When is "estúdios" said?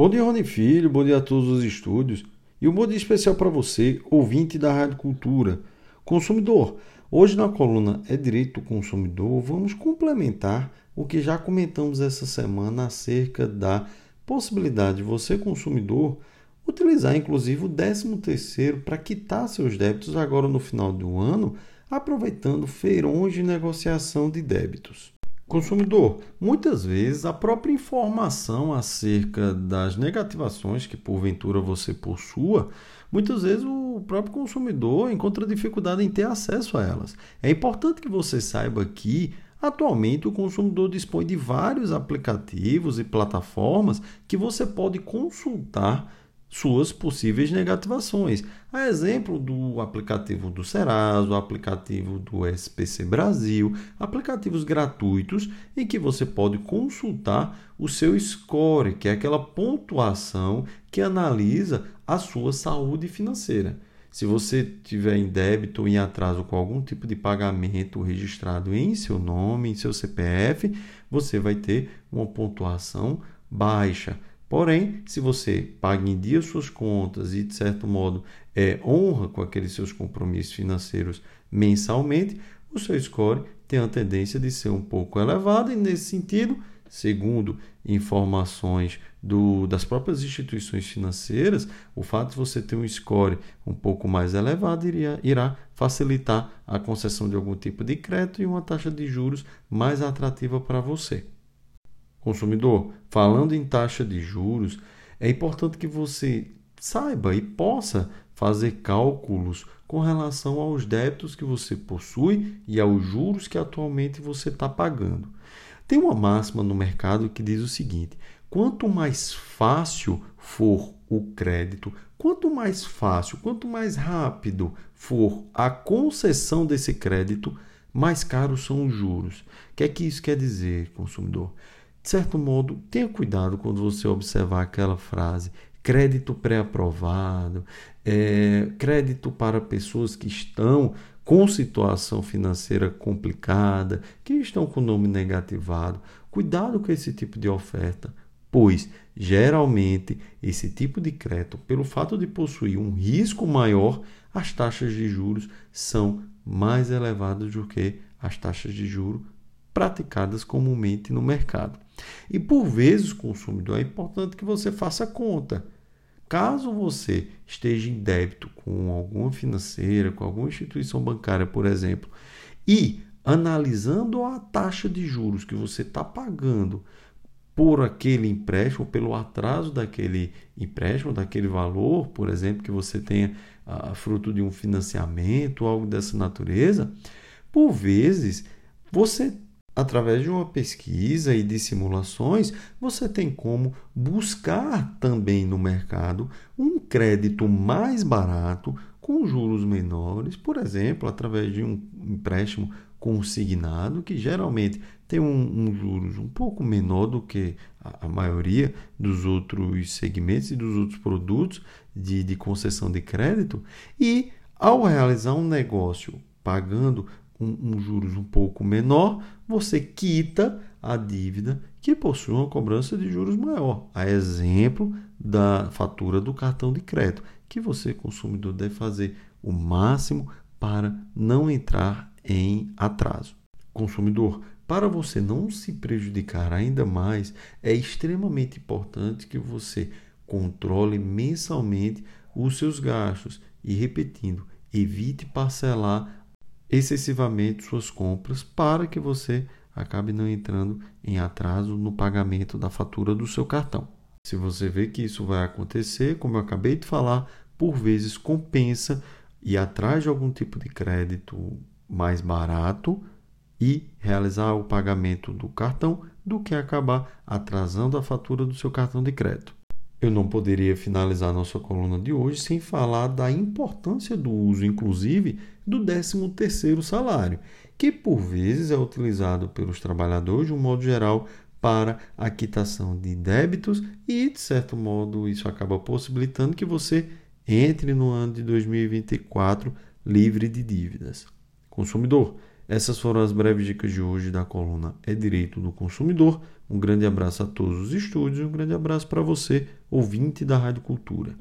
1.62-2.24, 297.92-298.46